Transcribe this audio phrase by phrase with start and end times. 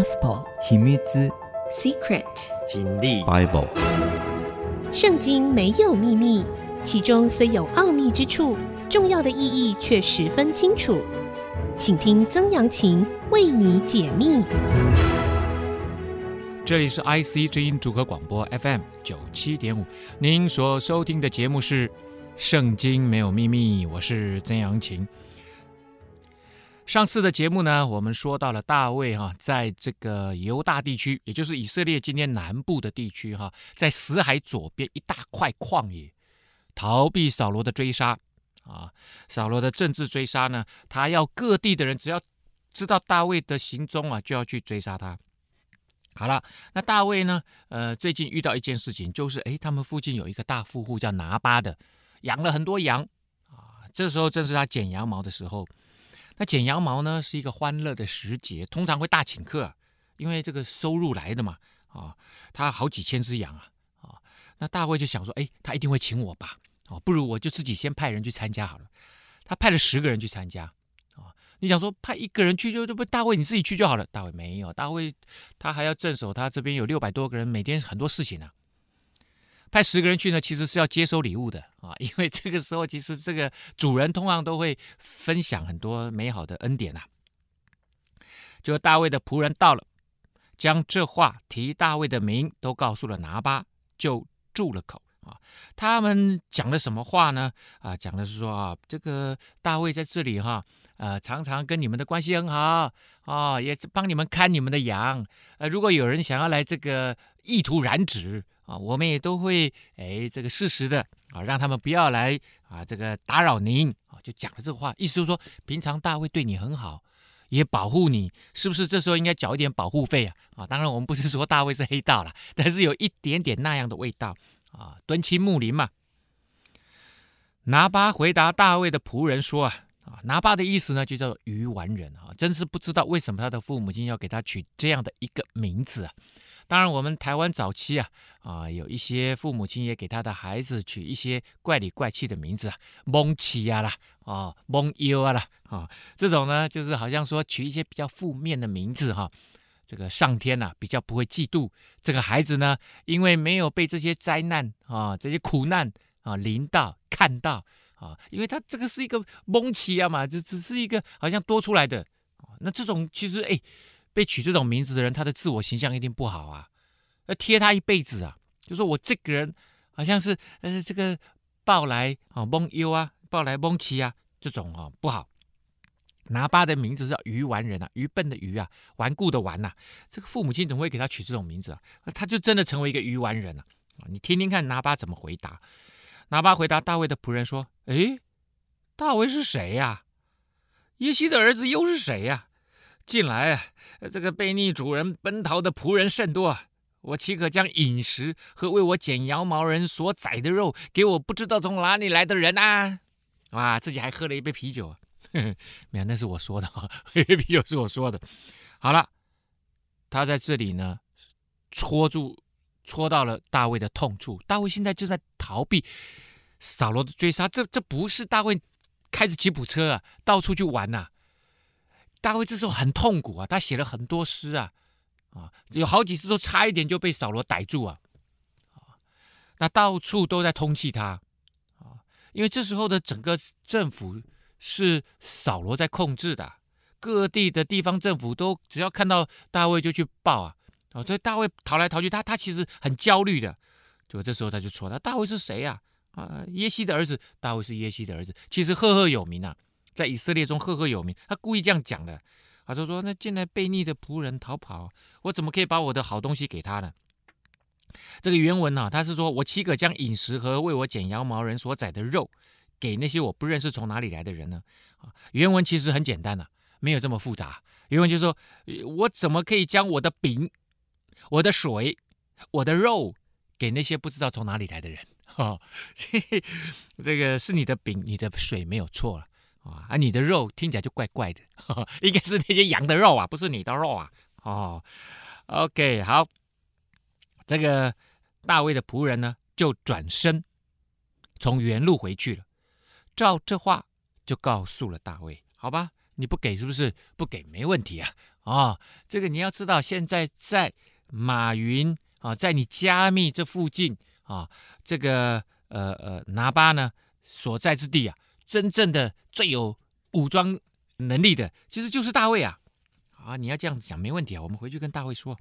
[0.00, 0.96] Gospel 秘密
[1.70, 2.24] Secret
[2.66, 3.66] 经历 Bible
[4.94, 6.42] 圣经没有秘密，
[6.82, 8.56] 其中虽有奥秘之处，
[8.88, 11.02] 重要的意义却十分清楚。
[11.76, 14.42] 请听曾阳晴为你解密。
[16.64, 19.84] 这里是 IC 之音主客广播 FM 九七点五，
[20.18, 21.86] 您所收听的节目是
[22.36, 25.06] 《圣经没有秘密》，我是曾阳晴。
[26.90, 36.12] 上次的节目呢，我们说到了大卫哈，在这个犹大地区，也就是以色列今天南部的地区哈，在死海左边一大块旷野，
[36.74, 38.18] 逃避扫罗的追杀
[38.64, 38.92] 啊。
[39.28, 42.20] 扫罗的政治追杀呢，他要各地的人只要
[42.74, 45.16] 知道大卫的行踪啊，就要去追杀他。
[46.16, 51.78] 好了，那大卫呢，呃，最近遇到一件事情，就是哎，他们附近有一个大富户叫拿巴的，
[52.22, 53.00] 养了很多羊
[53.46, 53.86] 啊。
[53.94, 55.64] 这时候正是他剪羊毛的时候。
[56.40, 59.74] 那剪羊毛呢，是一个欢乐的时节，通常会大请客，
[60.16, 61.58] 因为这个收入来的嘛，
[61.88, 62.16] 啊，
[62.54, 63.68] 他好几千只羊啊，
[64.00, 64.16] 啊，
[64.56, 66.56] 那大卫就想说，哎，他一定会请我吧，
[66.88, 68.86] 啊，不如我就自己先派人去参加好了。
[69.44, 70.64] 他派了十个人去参加，
[71.14, 75.14] 啊，你想说派一个人去就就不大卫你自己去就好了，大卫没有，大卫
[75.58, 78.52] 他还要镇守，他这边有六百多个人，每天很多事情呢、啊。
[79.70, 87.06] 派十个人去呢，其实是要接收礼物的啊，因为这个时候其实这个主人通常都会分享很多美好的恩典呐、啊。
[88.62, 89.86] 就大卫的仆人到了，
[90.58, 93.64] 将这话提大卫的名都告诉了拿巴，
[93.96, 95.38] 就住了口啊。
[95.76, 97.52] 他们讲了什么话呢？
[97.78, 100.64] 啊，讲的是说啊，这个大卫在这里哈，
[100.96, 102.92] 呃，常常跟你们的关系很好
[103.24, 105.24] 啊，也帮你们看你们的羊。
[105.58, 108.44] 呃，如果有人想要来这个意图染指。
[108.70, 117.02] 啊，我们也都会哎，这个适时的啊，让他们不要来啊，这个打扰您啊，就讲了这个话，意思就是说，平常大卫对你很好，
[117.48, 118.86] 也保护你，是不是？
[118.86, 120.34] 这时候应该缴一点保护费啊？
[120.54, 124.36] 啊，当然我们不是说大卫是黑道了，但是有一点点那样的味道
[124.70, 125.88] 啊，敦亲睦邻嘛。
[127.64, 136.12] 拿巴回答大卫的仆人说啊，啊，拿巴的意思呢，就叫做愚顽人啊，真是不知道为什么他的父母亲要给他取这样的一个名字啊。
[136.70, 138.08] 当然，我们台湾早期啊
[138.44, 142.76] 啊，有一些父母亲也给他的孩子取一些怪里怪气的名字啊，
[143.06, 143.92] 蒙奇啊啦
[144.24, 149.28] 啊，蒙优啊啦啊，这种呢，就是好像说取一些比较负面的名字哈。
[149.84, 151.68] 这个上天呐、啊，比较不会嫉妒
[152.00, 155.92] 这个孩子呢，因为没有被这些灾难啊、这些苦难
[156.22, 157.64] 啊临到看到
[157.96, 162.06] 啊，因为他这个是一个蒙奇啊嘛，就只是一个好像多出来的。
[162.60, 163.60] 那这种其实哎。
[164.12, 166.68] 被取这种名字的人，他的自我形象一定不好啊，
[167.26, 168.36] 要贴他一辈子啊。
[168.60, 169.54] 就说我这个人
[169.92, 171.18] 好像是呃这个
[171.64, 175.28] 抱来啊蒙忧啊，抱来蒙奇啊，这种啊不好。
[176.24, 179.76] 拿巴的名字叫愚顽人啊，愚笨的愚啊，顽固的顽呐、啊。
[180.08, 181.80] 这个父母亲怎么会给他取这种名字啊？
[182.14, 183.64] 他就真的成为一个愚顽人了
[183.98, 184.06] 啊！
[184.08, 185.60] 你听听看拿巴怎么回答。
[186.28, 188.20] 拿巴回答大卫的仆人说：“诶，
[188.94, 190.04] 大卫是谁呀、
[190.98, 192.46] 耶西的儿子又是谁呀、？”
[193.10, 193.60] 近来啊，
[194.12, 196.56] 这个悖逆主人奔逃的仆人甚多，
[197.00, 203.00] 我岂可将饮食和为我剪羊毛人所宰的肉给我不知道从哪里来的人啊？
[203.50, 204.90] 哇，自己还喝了一杯啤酒，
[205.32, 205.56] 呵呵，
[205.90, 208.20] 没有，那是我说的哈，喝 啤酒是我说的。
[208.78, 209.08] 好了，
[210.08, 211.00] 他在这里呢，
[211.72, 212.38] 戳住，
[212.84, 214.40] 戳到了大卫的痛处。
[214.46, 215.84] 大卫现在就在逃避
[216.60, 218.60] 扫罗的追杀，这这不是大卫
[219.10, 221.08] 开着吉普车啊，到处去玩呐、
[222.20, 224.72] 大卫这时候很痛苦啊，他写了很多诗啊，
[225.30, 227.98] 啊，有好几次都差一点就被扫罗逮住啊，
[228.74, 229.00] 啊，
[229.58, 231.20] 那到处都在通缉他，
[231.78, 234.20] 啊，因为这时候的整个政府
[234.58, 236.52] 是扫罗在控制的，
[237.00, 240.54] 各地的地方政府都只要看到大卫就去报啊，
[240.92, 243.56] 啊，所以大卫逃来逃去，他他其实很焦虑的，
[244.06, 245.80] 就这时候他就说他大卫是谁呀？
[246.12, 249.56] 啊，啊，耶西的儿子，大卫是耶西的儿子，其实赫赫有名啊。
[249.94, 252.20] 在以色列中赫赫有名，他故意这样讲的。
[252.66, 254.88] 他就说：“那近来悖逆的仆人逃跑，
[255.22, 256.92] 我怎么可以把我的好东西给他呢？”
[258.22, 262.30] 这个原文呢、他是说：“我岂可将饮食和为我剪羊毛人所宰的肉，
[262.78, 264.62] 给那些我不认识从哪里来的人呢？”
[264.98, 266.46] 啊，原文其实很简单呐、
[266.78, 267.60] 没有这么复杂。
[267.88, 268.36] 原文就是说
[268.98, 270.48] ：“我怎么可以将我的饼、
[271.30, 271.98] 我的水、
[272.52, 273.12] 我的肉
[273.58, 275.58] 给那些不知道从哪里来的人？” 哈，
[277.02, 279.26] 这个是你的饼、你的水没有错了。
[279.62, 284.10] 啊，你的肉听起来就怪怪的，呵呵，应该是那些羊的肉啊，不是你的肉啊。
[284.42, 284.82] 哦
[285.46, 286.26] ，OK，好，
[287.46, 287.94] 这个
[288.46, 290.42] 大卫的仆人呢，就转身
[291.38, 292.44] 从原路回去了，
[293.14, 293.84] 照这话
[294.24, 295.42] 就告诉了大卫。
[295.56, 296.94] 好吧，你不给是不是？
[297.16, 298.10] 不给没问题啊。
[298.44, 300.72] 啊，这个你要知道，现在在
[301.08, 304.48] 马云啊，在你加密这附近啊，
[304.82, 306.90] 这个呃呃拿巴呢
[307.22, 308.16] 所在之地啊，
[308.50, 309.78] 真正的最有
[310.10, 310.58] 武装
[310.96, 312.58] 能力的，其实就是大卫啊。
[313.16, 315.38] 啊，你要这样子讲没问题啊，我们回去跟大卫说。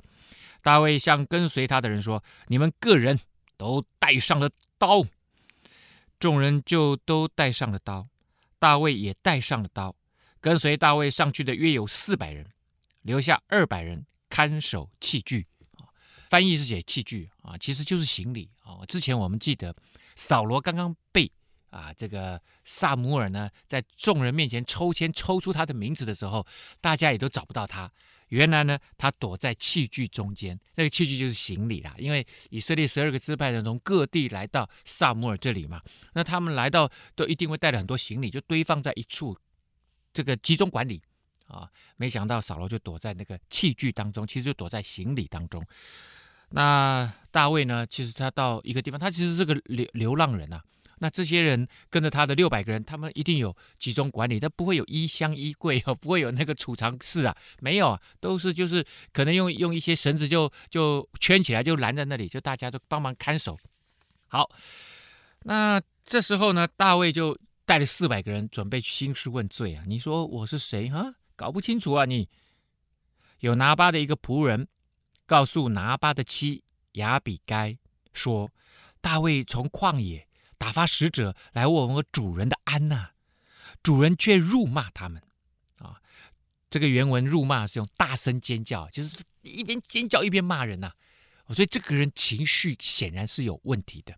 [0.62, 3.20] 大卫向跟随他的人说：“你们个人
[3.58, 4.48] 都带上了
[4.78, 5.04] 刀。”
[6.20, 8.08] 众人就都带上了刀，
[8.60, 9.96] 大卫也带上了刀。
[10.40, 12.46] 跟随大卫上去的约有四百人，
[13.02, 15.48] 留下二百人看守器具。
[16.30, 18.86] 翻译是写器具啊，其实就是行李啊。
[18.88, 19.76] 之前我们记得
[20.16, 21.32] 扫罗刚刚被
[21.70, 26.46] 啊这个撒母耳呢，在众人面前抽签抽出他的名字的时候，
[26.82, 27.92] 大家也都找不到他。
[28.30, 31.96] 原来呢，他躲在器具中间，那个器具就是行李啦。
[31.98, 35.82] 因为以色列十二个支派人从各地来到撒母耳这里嘛，
[36.14, 39.36] 那他们来到都一定会带了很多行李，就堆放在一处，
[40.14, 41.02] 这个集中管理
[41.48, 41.68] 啊。
[41.98, 45.66] 没想到扫罗就躲在那个器具当中，其实就躲在行李当中。
[46.52, 50.64] 那大卫呢，其实他到一个地方，他其实是个流流浪人啊。
[51.00, 63.58] 那这些人跟着他的六百个人，他们一定有集中管理，他不会有衣箱衣柜哦，不会有那个储藏室啊，没有啊，都是就是可能用用一些绳子就就圈起来，就拦在那里，就大家都帮忙看守。
[64.28, 64.50] 好，
[65.44, 69.84] 那这时候呢，大卫就带了四百个人准备兴师问罪啊。
[69.88, 71.16] 你说我是谁啊？
[71.36, 72.28] 搞不清楚啊你？
[73.40, 74.68] 有拿巴的一个仆人
[75.26, 76.62] 告诉拿巴的妻
[76.94, 77.78] 亚比该
[78.12, 78.52] 说，
[79.00, 80.28] 大卫从旷野。
[80.60, 83.10] 打发使者来问我主人的安呐，
[83.82, 85.24] 主人却辱骂他们，
[85.80, 86.00] 啊，
[86.70, 90.92] 这个原文辱骂是用大声尖叫，就是一边尖叫一边骂人呐，
[91.48, 94.16] 所以这个人情绪显然是有问题的。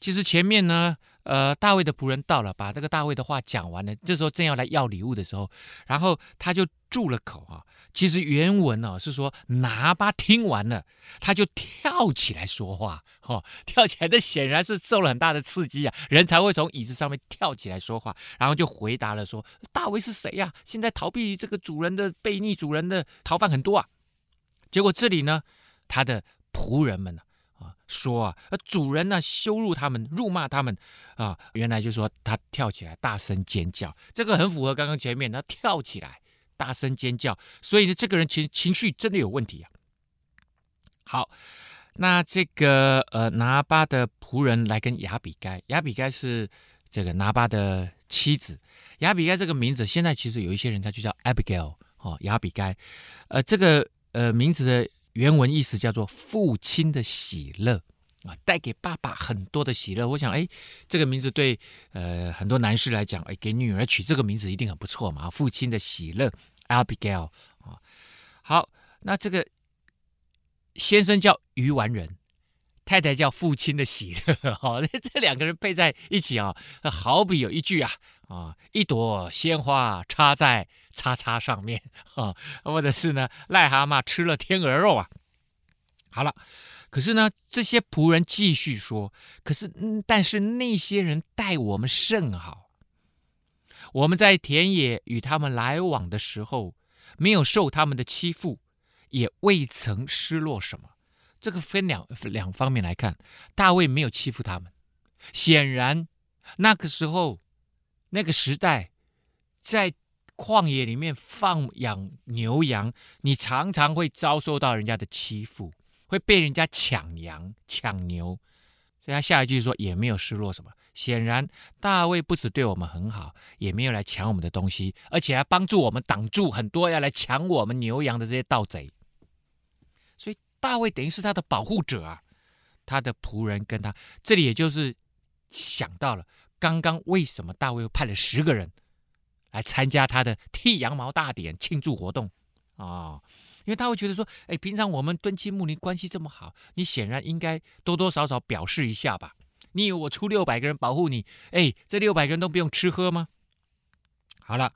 [0.00, 5.50] 其实前面呢，呃，大卫的仆人到了，把这个大卫的话讲完了，这时候正要来要礼物的时候，
[5.86, 7.62] 然后他就住了口啊。
[7.92, 10.84] 其实原文呢、哦、是说拿巴听完了，
[11.18, 23.86] 他就跳起来说话，哦，跳起来，这显然是受了很大的刺激啊，人才会从椅子上面跳起来说话，然后就回答了说：“大卫是谁呀、现在逃避这个主人的悖逆，主人的逃犯很多啊。”
[24.70, 25.42] 结果这里呢，
[25.88, 27.22] 他的仆人们呢
[27.60, 30.76] 啊说啊，主人呢羞辱他们，辱骂他们
[31.14, 36.20] 啊，原来就说他跳起来大声尖叫，这个很符合刚刚前面他跳起来。
[36.60, 39.70] 大声尖叫，所以呢，这个人情情绪真的有问题啊。
[41.04, 41.30] 好，
[41.94, 46.46] 那这个呃拿巴的仆人来跟亚比该，亚比该是
[46.90, 48.60] 这个拿巴的妻子。
[48.98, 52.76] 亚比该这个名字，现在其实有一些人他就叫 Abigail 哦，亚比该。
[53.28, 57.82] 呃，这个呃名字的原文意思叫做父亲的喜乐。
[58.24, 60.06] 啊，带给爸爸很多的喜乐。
[60.06, 60.46] 我想，哎，
[60.86, 61.58] 这个名字对
[61.92, 65.30] 呃很多男士来讲，哎，给女儿取这个名字一定很不错嘛。
[65.30, 66.30] 父亲的喜乐
[66.68, 67.30] ，Abigail
[67.60, 67.80] 啊。
[68.42, 68.68] 好，
[69.00, 69.46] 那这个
[70.74, 72.18] 先生叫鱼丸人，
[72.84, 74.34] 太太叫父亲的喜乐。
[74.52, 74.82] 哈，
[75.14, 77.90] 这两个人配在一起啊，好比有一句啊
[78.30, 81.82] 啊，一朵鲜花插在叉叉上面
[82.14, 82.34] 啊，
[82.64, 85.10] 或者是呢，癞蛤蟆吃了天鹅肉啊。
[86.10, 86.34] 好了。
[86.90, 89.12] 可是呢，这些仆人继续说
[89.44, 92.68] ：“可是，嗯，但是那些人待我们甚好。
[93.92, 96.74] 我们在田野与他们来往的时候，
[97.16, 98.58] 没有受他们的欺负，
[99.10, 100.90] 也未曾失落什么。
[101.40, 103.16] 这个分两两方面来看，
[103.54, 104.72] 大卫没有欺负他们。
[105.32, 106.08] 显然，
[106.56, 107.38] 那个时候，
[108.10, 108.90] 那个时代，
[109.60, 109.92] 在
[110.36, 115.72] 旷野里面放养牛羊，你常常会遭受到人家的欺负。”
[116.10, 118.36] 会被人家抢羊抢牛，
[118.98, 120.72] 所以他下一句说也没有失落什么。
[120.92, 121.46] 显然
[121.78, 128.90] 大卫不止对我们很好，也没有来抢我们的东西，而且还帮助我们挡住很多要来抢我们牛羊的这些盗贼。
[130.16, 132.20] 所以大卫等于是他的保护者啊，
[132.84, 134.92] 他的仆人跟他这里也就是
[135.52, 136.26] 想到了
[136.60, 138.70] 刚刚为什么大卫又派了十个人
[139.50, 142.30] 来参加他的剃羊毛大典庆祝活动
[142.76, 142.86] 啊。
[142.86, 143.22] 哦
[143.66, 149.36] 因为他会觉得说，哎，平常我们敦亲睦邻关系这么好，你显然应该多多少少表示一下吧？
[149.72, 153.28] 你以为我出六百个人保护你，哎，这六百个人都不用吃喝吗？
[154.40, 154.72] 好了，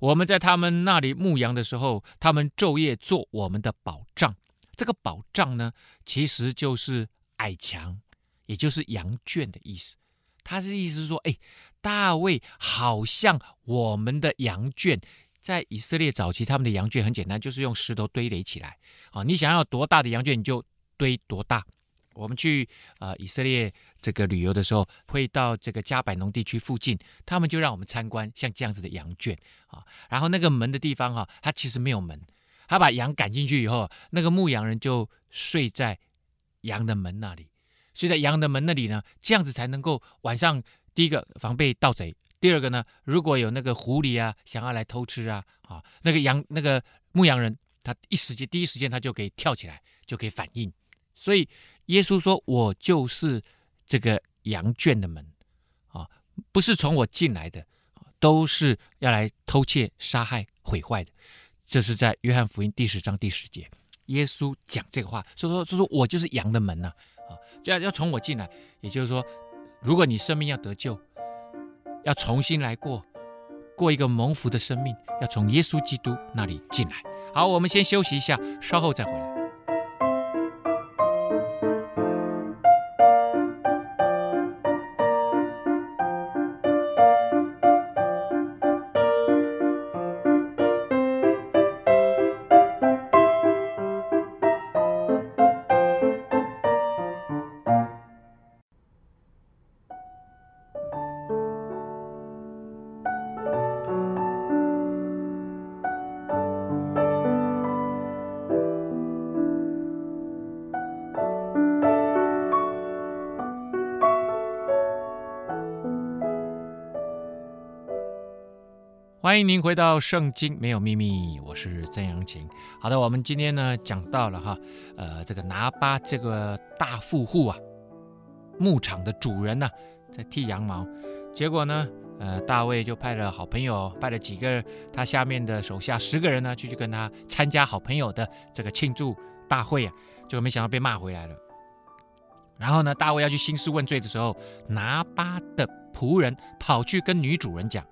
[0.00, 4.36] 我们在他们那里牧羊的时候，他们昼夜做我们的保障。
[4.76, 5.72] 这个保障呢，
[6.04, 7.98] 其实就是矮墙，
[8.46, 9.94] 也就是羊圈的意思。
[10.48, 11.36] 他是意思是说，哎，
[11.82, 14.98] 大卫好像我们的羊圈。
[15.42, 18.78] 在以色列早期，他们的羊圈很简单，就是用石头堆垒起来。
[19.10, 20.64] 啊，你想要多大的羊圈，你就
[20.96, 21.62] 堆多大。
[22.14, 22.66] 我们去
[22.98, 29.36] 呃以色列这个旅游的时候，会到这个加百农地区附近，他们就让我们参观像这样子的羊圈
[29.66, 29.84] 啊。
[30.08, 32.18] 然后那个门的地方哈、啊，它其实没有门，
[32.66, 35.98] 他把羊赶进去以后，那个牧羊人就睡在
[36.62, 37.48] 羊的门那里，
[37.98, 40.62] 睡在羊的门那里呢，这样子才能够晚上
[40.94, 50.72] 第一个防备盗贼，第二个呢，如果有那个狐狸啊想要来偷吃啊啊，那个羊那个牧羊人他一时间第一时间他就可以跳起来就可以反应。
[51.16, 51.48] 所以
[51.86, 53.42] 耶稣说：“我就是
[53.84, 55.26] 这个羊圈的门
[55.88, 56.08] 啊，
[56.52, 57.66] 不是从我进来的，
[58.20, 61.10] 都是要来偷窃、杀害、毁坏的。”
[61.66, 63.68] 这是在约翰福音第十章第十节，
[64.06, 66.94] 耶稣讲这个话，所以说，就说我就是羊的门呐，啊，
[67.28, 68.48] 啊就要要从我进来。
[68.80, 69.24] 也就是说，
[69.80, 70.98] 如果你生命要得救，
[72.04, 73.04] 要重新来过，
[73.76, 76.96] 过一个蒙福的生命，要从耶稣基督那里进来。
[77.34, 79.37] 好，我们先休息一下，稍后再回来。
[119.38, 122.44] 欢迎您回到《圣经没有秘密》，我是曾阳晴。
[122.80, 124.58] 好的，我们今天呢讲到了哈，
[124.96, 127.56] 呃，这个拿巴这个大富户啊，
[128.58, 129.70] 牧场的主人呢、
[130.10, 130.84] 在剃羊毛，
[131.32, 131.86] 结果呢，
[132.18, 134.60] 呃，大卫就派了好朋友，派了几个
[134.92, 139.16] 他下面的手下十个人呢，就去跟他参加好朋友的这个庆祝
[139.48, 139.92] 大会啊，
[140.28, 141.36] 结果没想到被骂回来了。
[142.56, 145.64] 然后呢，大卫要去兴师问罪的时候，拿巴的
[145.94, 147.86] 仆人跑去跟女主人讲。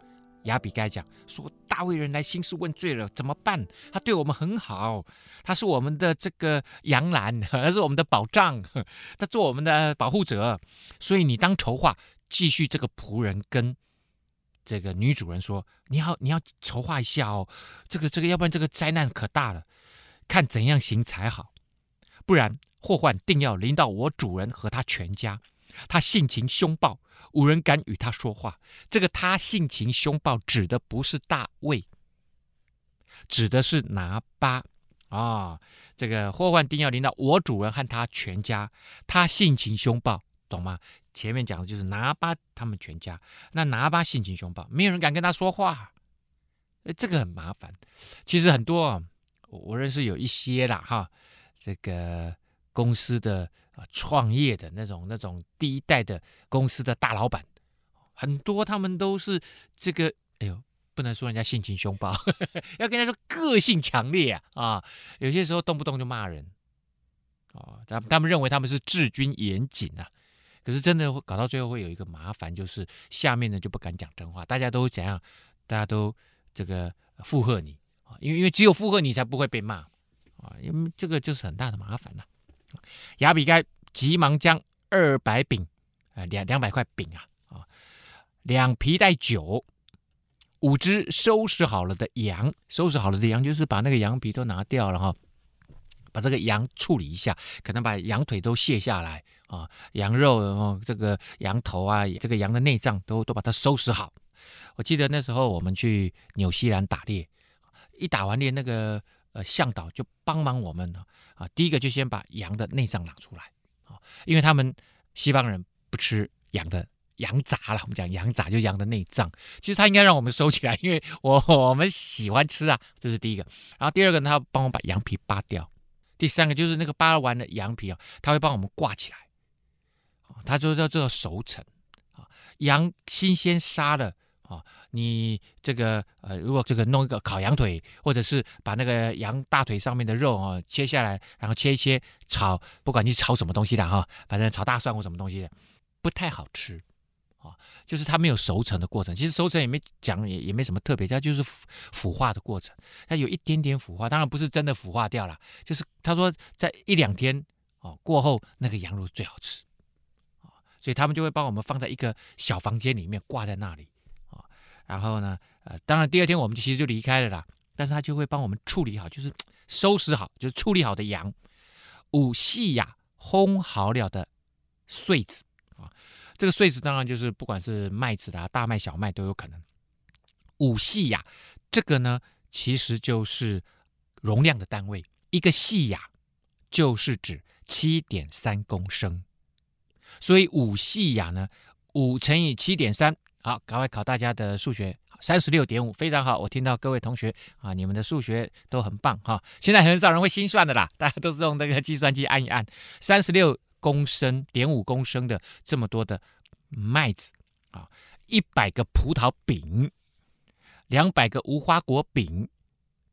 [0.46, 3.64] 亚比该讲说，大卫人来兴师问罪了，怎么办？
[3.92, 5.04] 他对我们很好，
[5.44, 8.60] 他是我们的这个羊栏，他是我们的保障，
[9.16, 10.60] 他做我们的保护者。
[10.98, 11.96] 所以你当筹划，
[12.28, 13.76] 继续这个仆人跟
[14.64, 17.48] 这个女主人说，你要你要筹划一下哦，
[17.88, 19.62] 这个这个，要不然这个灾难可大了，
[20.26, 21.52] 看怎样行才好，
[22.24, 25.40] 不然祸患定要临到我主人和他全家。
[25.88, 26.99] 他性情凶暴。
[27.33, 28.59] 无人敢与他说话。
[28.88, 31.87] 这个他性情凶暴，指的不是大卫，
[33.28, 34.64] 指的是拿巴
[35.11, 35.61] 啊、
[35.99, 38.71] 这个祸患定要临到我主人和他全家。
[39.06, 40.78] 他性情凶暴，懂吗？
[41.12, 43.21] 前面讲的就是拿巴他们全家。
[43.52, 45.92] 那拿巴性情凶暴，没有人敢跟他说话。
[46.97, 47.75] 这个很麻烦。
[48.25, 49.02] 其实很多，
[49.49, 51.11] 我认识有一些啦，哈，
[51.61, 52.35] 这个
[52.73, 53.50] 公司的。
[53.76, 57.45] 啊，创业的那种、那种第一代的公司的大老板，
[58.14, 59.40] 很多他们都是
[59.76, 60.62] 这个，哎呦，
[60.95, 62.11] 不能说人家性情凶暴，
[62.80, 64.85] 要跟他说个性强烈啊啊，
[65.18, 66.50] 有些时候动不动就骂人，
[67.52, 70.09] 啊，他他们认为他们是治军严谨啊，
[70.64, 75.21] 可是真的会搞到最后会有一个麻烦，就是下面呢就不敢讲真话，大家都怎样？
[75.66, 76.14] 大家都
[76.54, 79.87] 这个附和你啊，因为因为只有附和你才不会被骂
[80.38, 82.25] 啊，因为这个就是很大的麻烦了。
[83.18, 85.66] 亚比该急忙将二百饼，
[86.14, 87.66] 呃，两两百块饼啊，啊，
[88.42, 89.64] 两皮袋酒，
[90.61, 95.14] 五只收拾好了的羊，收拾好了的羊就是把那个羊皮都拿掉了哈，
[96.12, 104.12] 把这个羊处理一下，可能把羊腿都卸下来啊，羊肉哦，这个羊头啊，这个羊的内脏都都把它收拾好。
[104.76, 107.28] 我记得那时候我们去纽西兰打猎，
[107.99, 109.02] 一打完猎那个。
[109.32, 110.90] 呃，向导就帮忙我们
[111.37, 113.45] 啊，第一个就先把羊的内脏拿出来
[113.85, 114.75] 啊，因为他们
[115.14, 123.47] 西方人不吃羊的羊杂了，我们讲羊杂就羊的内脏，其实他应该让我们收起来，因为我我们喜欢吃啊，这是第一个。
[123.78, 125.71] 然后第二个呢，他帮我把羊皮扒掉，
[126.19, 129.19] 第三个就是那个扒完的羊皮啊，他会帮我们挂起来，
[130.45, 131.64] 他就叫做熟成
[132.12, 132.28] 啊，
[132.59, 134.14] 羊新鲜杀了。
[134.48, 145.50] 啊、你这个呃，如果这个弄一个烤羊腿，或者是把那个羊大腿上面的肉啊、哦、切下来，然后切一切炒，不管你炒什么东西的哈、反正炒大蒜或什么东西的，
[146.00, 146.80] 不太好吃
[147.38, 152.74] 啊、就是它没有熟成的过程，其实熟成也没讲，也也没什么特别，它就是腐腐化的过程，
[153.08, 157.44] 它有一点点腐化，当然不是真的腐化掉了，就是他说在一两天
[157.80, 159.64] 哦过后，那个羊肉最好吃、
[160.80, 163.88] 所以他们就会帮我们放在一个小房间里面挂在那里。
[164.87, 167.47] 然后呢，呃，当然第二天我们就其实就离开了啦。
[167.78, 169.31] 但是他就会帮我们处理好，就是
[169.69, 171.31] 收拾好，就是处理好的羊，
[172.12, 174.26] 五细亚烘好了的
[174.88, 175.45] 穗子
[175.76, 175.93] 啊，
[176.38, 179.62] 这个穗子当然就是不管是麦子啦、大麦、小麦都有可能。
[180.57, 181.23] 五细亚，
[181.71, 182.19] 这个呢
[182.50, 183.62] 其实就是
[184.23, 186.09] 容量的单位，一个细亚
[186.71, 189.23] 就是指七点三公升，
[190.19, 191.47] 所以五细亚呢，
[191.93, 193.14] 五乘以七点三，
[193.46, 194.98] 好，赶快考大家的数学。
[195.20, 196.36] 三十六点五，非常好。
[196.36, 199.40] 我听到各位同学啊，你们的数学都很棒哈。
[199.60, 202.66] 现在很少人会心算的啦， 大家都是用那个计算机按一按。
[203.00, 206.20] 三十六公升点五公升的这么多的
[206.70, 207.30] 麦子
[207.70, 207.88] 啊，
[208.26, 209.88] 一百个葡萄饼，
[210.88, 212.48] 两百个无花果饼，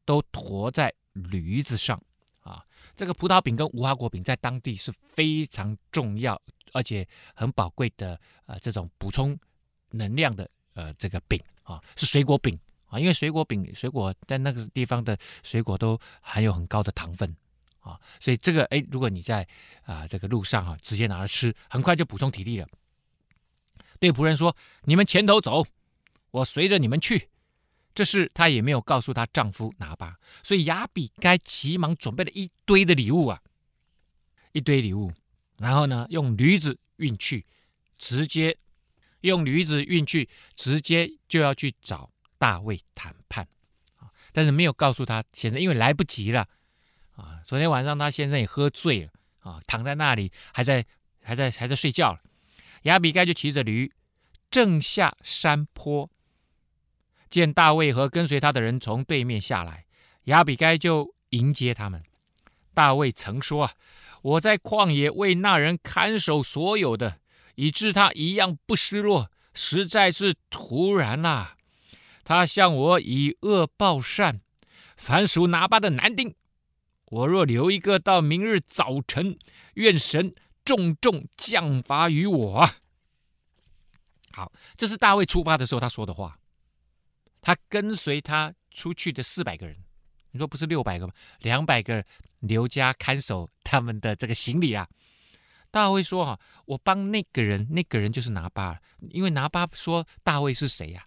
[0.04, 2.02] 都驮在驴子上
[2.42, 2.66] 啊。
[2.96, 9.40] 这个葡萄饼跟无花果饼在当地是非常重要而且很宝贵的啊，这种补充
[9.94, 11.42] 能量的呃这个饼。
[11.64, 17.34] 啊，是水果饼啊，因为水果饼、水果在那个地方的水果都含有很高的糖分
[17.80, 19.48] 啊，所以这个哎，如果你在
[19.84, 22.68] 啊这个路上哈，直接拿来吃，很快就补充体力了。
[23.98, 25.66] 对仆人说：“你们前头走，
[26.32, 27.30] 我随着你们去。”
[27.96, 33.42] 这事她也没有告诉她丈夫拿巴，所以亚比该急忙准备了一堆的礼物啊，
[34.52, 35.14] 一堆礼物，
[35.60, 37.46] 然后呢，用驴子运去，
[37.98, 38.58] 直接。
[39.24, 43.48] 用驴子运去，直接就要去找大卫谈判
[43.98, 44.12] 啊！
[44.34, 46.48] 但是没有告诉他先生，因为来不及了
[47.16, 47.40] 啊！
[47.48, 50.86] 昨天晚上他先生也喝醉了啊，躺在那里还在
[51.22, 52.20] 还在还在睡觉了。
[52.84, 53.94] 亚比该就骑着驴，
[54.52, 56.10] 正下山坡，
[57.30, 59.86] 见大卫和跟随他的人从对面下来，
[60.26, 62.04] 亚比该就迎接他们。
[62.74, 63.74] 大卫曾说：“啊，
[64.22, 67.20] 我在旷野为那人看守所有的。”
[67.56, 71.58] 以致他一样不失落，实在是突然呐、啊！
[72.24, 74.42] 他向我以恶报善，
[74.96, 76.34] 凡属拿巴的男丁，
[77.06, 79.38] 我若留一个到明日早晨，
[79.74, 80.34] 愿神
[80.64, 82.70] 重重降罚于我。
[84.32, 86.40] 好，这是大卫出发的时候他说的话。
[87.42, 89.76] 他跟随他出去的四百个人，
[90.32, 91.14] 你说不是六百个吗？
[91.40, 92.06] 两百个
[92.40, 94.88] 留家看守他们的这个行李啊。
[95.74, 101.04] 大卫说：“哈，我帮那个人，那个人就是拿巴了，因为拿巴说大卫是谁呀？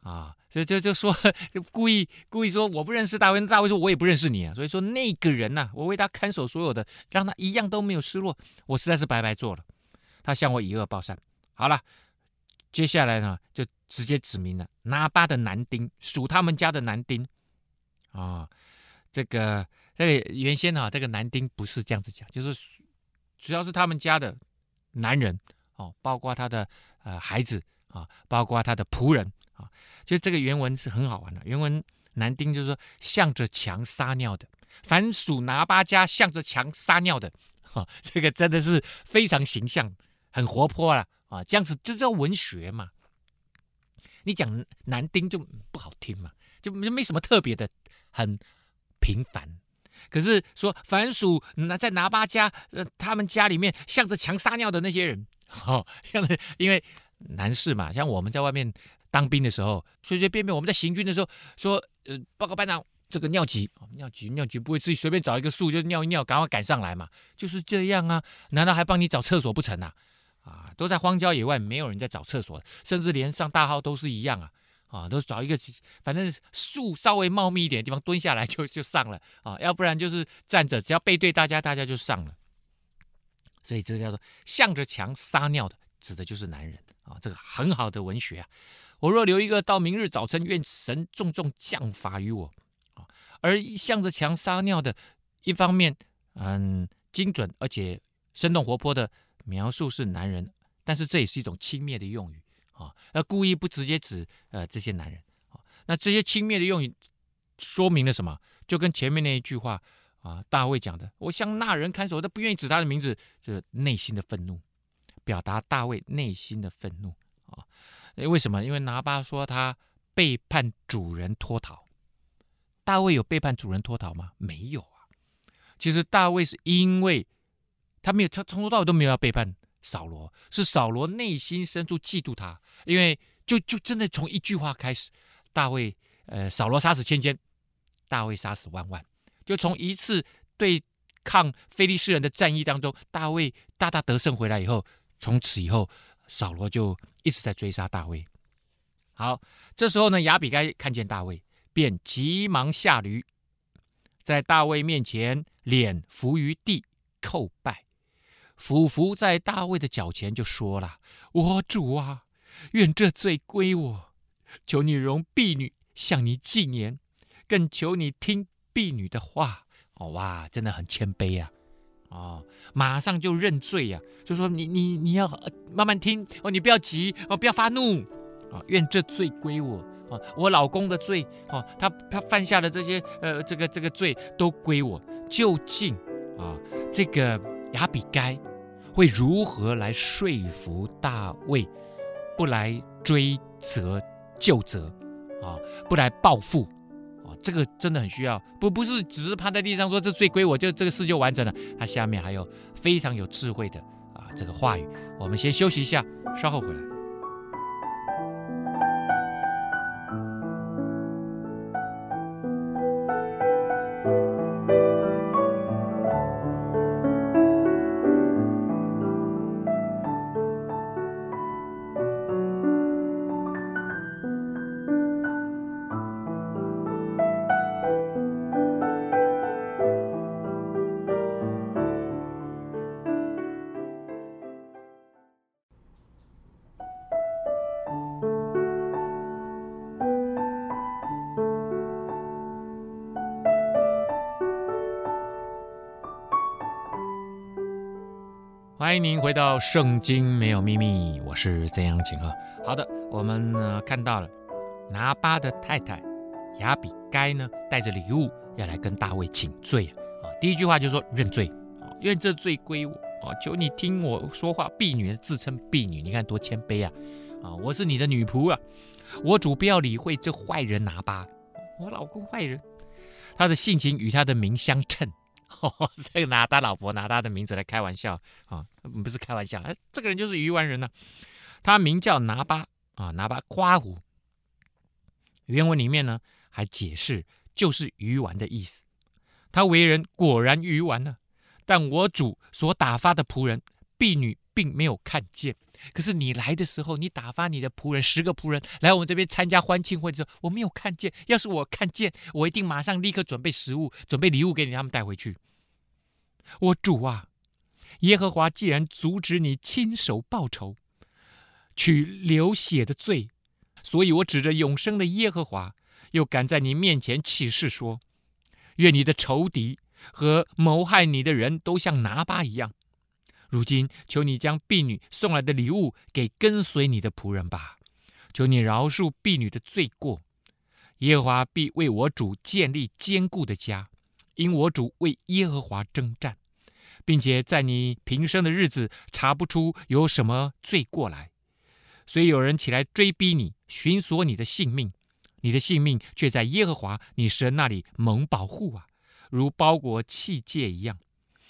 [0.00, 1.14] 啊，所以就就说
[1.52, 3.46] 就 故意故意说我不认识大卫。
[3.46, 4.54] 大卫说我也不认识你啊。
[4.54, 8.34] 所以说那个人呐、我为他看守所有的，让他一样都没有失落。
[8.64, 9.62] 我实在是白白做了。
[10.22, 11.18] 他向我以恶报善。
[11.52, 11.78] 好了，
[12.72, 17.26] 接下来呢，就直接指明了拿巴的男丁属他们家的男丁
[18.12, 18.48] 啊。
[19.12, 22.58] 这个这个原先啊，这个男丁不是这样子讲，就是。”
[23.46, 24.36] 只要是他们家的
[24.90, 25.38] 男人
[25.76, 26.68] 哦，包括他的
[27.04, 29.70] 呃孩子啊，包括他的仆人啊，
[30.04, 31.40] 就这个原文是很好玩的。
[31.44, 31.80] 原文
[32.14, 34.48] 男丁就是说向着墙撒尿的，
[34.82, 37.32] 凡属拿巴家向着墙撒尿的，
[37.62, 39.94] 哈，这个真的是非常形象，
[40.32, 42.90] 很活泼了啊，这样子就叫文学嘛。
[44.24, 45.38] 你讲男丁就
[45.70, 47.68] 不好听嘛，就就没什么特别的，
[48.10, 48.36] 很
[48.98, 49.48] 平凡。
[50.10, 55.26] 可是说，凡属那在拿巴家，呃，他们家里面向着墙撒尿的那些人，
[55.66, 56.26] 哦，像
[56.58, 56.82] 因为
[57.18, 58.72] 男士嘛，像我们在外面
[59.10, 69.92] 当兵的时候，随随便便我们在行军的时候，说，呃，报告班长，这个尿急，尿急，尿急，不会自己随便找一个树就尿一尿，赶快赶上来嘛，就是这样啊，难道还帮你找厕所不成啊？
[70.42, 74.50] 啊，都在荒郊野外，没有人在找厕所，甚至连上大号都是一样啊。
[74.88, 75.58] 啊，都找一个，
[76.02, 82.34] 反正树稍微茂密一点的地方蹲下来就就上了啊，要不然就是站着，只要背对大家，大家就上了。
[83.62, 88.48] 所以这叫做向着墙撒尿的，指的就是男人啊，这个很好的文学啊。
[89.00, 92.50] 我若留一个到明日早晨，愿神重重降罚于我
[92.94, 93.04] 啊。
[93.40, 94.94] 而向着墙撒尿的，
[95.42, 95.94] 一方面
[96.34, 98.00] 嗯精准而且
[98.34, 99.10] 生动活泼的
[99.44, 100.50] 描述是男人，
[100.84, 102.40] 但是这也是一种轻蔑的用语。
[102.76, 106.94] 啊，那故意不直接指呃这些男人啊，那这些轻蔑的用语
[107.58, 108.38] 说明了什么？
[108.66, 109.80] 就跟前面那一句话
[110.20, 114.60] 啊，大卫讲的，我向那人看守，都不愿意指他的名字，就是内心的愤怒，
[115.24, 117.14] 表达大卫内心的愤怒
[117.46, 117.64] 啊。
[118.16, 118.64] 为什么？
[118.64, 119.76] 因为拿巴说他
[120.14, 121.86] 背叛主人脱逃，
[122.84, 124.32] 大卫有背叛主人脱逃吗？
[124.38, 125.08] 没有啊。
[125.78, 127.26] 其实大卫是因为
[128.02, 129.54] 他没有，他从头到尾都没有要背叛。
[129.86, 135.10] 扫罗是扫罗内心深处嫉妒他，因为就就真的从一句话开始，
[135.52, 135.96] 大卫
[136.26, 137.38] 呃扫罗杀死千千，
[138.08, 139.04] 大卫杀死万万，
[139.44, 140.24] 就从一次
[140.56, 140.82] 对
[141.22, 144.84] 抗非利士人的战役当中，大卫大大得胜回来以后，
[145.20, 145.88] 从此以后
[146.26, 148.26] 扫罗就一直在追杀大卫。
[149.12, 149.40] 好，
[149.76, 151.40] 这时候呢，亚比该看见大卫，
[151.72, 153.24] 便急忙下驴，
[154.24, 156.84] 在大卫面前脸伏于地
[157.22, 157.85] 叩拜，
[158.56, 160.96] 俯伏在大卫的脚前，就说了
[161.32, 162.24] ：“我主啊，
[162.72, 164.10] 愿这罪归我，
[164.66, 166.98] 求你容婢女向你进言，
[167.46, 169.64] 更求你听婢女的话。”
[169.98, 171.50] 哦哇，真的很谦卑呀！
[172.10, 175.26] 哦，马上就认罪呀，就说你你你要
[175.72, 178.02] 慢慢听哦，你不要急哦，不要发怒
[178.52, 179.78] 啊，愿这罪归我
[180.10, 185.00] 啊，我老公的罪哦，他他犯下的这些呃这个这个罪都归我。
[185.30, 185.96] 究竟
[186.38, 186.56] 啊，
[186.92, 187.40] 这个
[187.72, 188.38] 亚比该
[188.92, 191.68] 会如何来说服大卫，
[192.36, 194.00] 不来追责
[194.38, 194.92] 旧责
[195.42, 196.62] 啊，不来报复
[197.24, 197.34] 啊？
[197.42, 201.54] 这个真的很需要，不不是只是趴在地上说这罪归我，就这个事就完成了。
[201.78, 203.78] 他下面还有非常有智慧的
[204.14, 204.86] 啊这个话语。
[205.18, 206.04] 我们先休息一下，
[206.36, 206.95] 稍后回来。
[248.96, 252.32] 欢迎回到《圣经没有秘密》，我是曾阳晴啊。
[252.64, 254.28] 好的，我们呢看到了
[254.90, 256.02] 拿巴的太太
[256.60, 259.84] 亚比该呢带着礼物要来跟大卫请罪
[260.22, 260.32] 啊。
[260.40, 261.46] 第一句话就说认罪
[261.78, 264.66] 啊，愿这罪归我啊，求你听我说话。
[264.78, 266.90] 婢女自称婢女，你看多谦卑啊
[267.42, 267.54] 啊！
[267.54, 268.58] 我是你的女仆啊，
[269.22, 271.26] 我主不要理会这坏人拿巴，
[271.78, 272.58] 我老公坏人，
[273.36, 275.06] 他的性情与他的名相称。
[275.60, 278.66] 哦， 这个拿他老婆拿他的名字来开玩笑啊，
[279.04, 280.88] 不是开玩笑，哎，这个人就是鱼丸人呢、
[281.62, 283.98] 他名叫拿巴啊，拿巴夸胡。
[285.46, 286.18] 原文里面呢
[286.50, 288.82] 还解释，就是鱼丸的意思。
[289.52, 291.16] 他为人果然鱼丸呢、
[291.64, 293.62] 但我主所打发的仆人
[293.96, 295.54] 婢女并没有看见。
[295.92, 301.12] 可是你来的时候，你打发你的仆人十个仆人来我们这边参加欢庆会的时候，我没有看见。
[301.26, 305.36] 要是我看见，我一定马上立刻准备食物，准备礼物给你他们带回去。
[306.60, 307.26] 我主啊，
[308.00, 310.76] 耶和华既然阻止你亲手报仇，
[311.76, 313.28] 取流血的罪，
[313.82, 315.74] 所以我指着永生的耶和华，
[316.12, 318.00] 又敢在你面前起誓说：
[318.76, 319.78] 愿你的仇敌
[320.10, 322.72] 和谋害你的人都像拿巴一样。
[323.56, 327.78] 如今求你将婢女送来的礼物给跟随你的仆人吧，
[328.34, 330.20] 求你饶恕婢女的罪过。
[330.98, 333.88] 耶和华必为我主建立坚固的家。
[334.34, 336.36] 因我主为耶和华征战，
[337.06, 341.30] 并且在你平生的日子查不出有什么罪过来，
[342.06, 344.92] 虽有人起来追逼你，寻索你的性命，
[345.40, 348.86] 你的性命却在耶和华你神那里蒙保护啊，
[349.30, 350.98] 如包裹器械一样。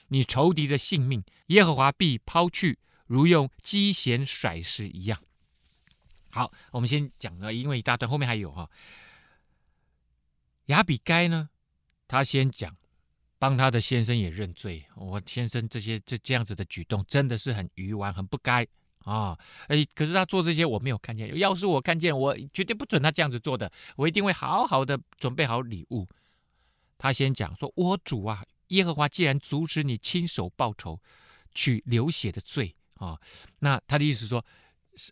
[0.08, 5.20] 你仇敌的性命，耶和华必抛去，如用机弦甩石一样。
[6.30, 8.68] 好，我们先讲了，因为一大段后面还有哈，
[10.66, 11.48] 亚比该呢？
[12.08, 12.76] 他先讲，
[13.38, 14.84] 帮他的先生也认罪。
[14.94, 18.66] 我先生这些这这样子的举动，真的是很愚顽，很不该
[18.98, 19.38] 啊！
[19.68, 21.36] 哎，可是他做这些我没有看见。
[21.38, 23.72] 要是我看见，我绝对不准他这样子做的。
[23.96, 26.06] 我一定会好好的准备好礼物。
[26.98, 31.00] 他先讲说：“我主啊，耶和华既然阻止你亲手报仇，
[31.54, 33.20] 取流血的罪啊，
[33.60, 34.44] 那他的意思说。”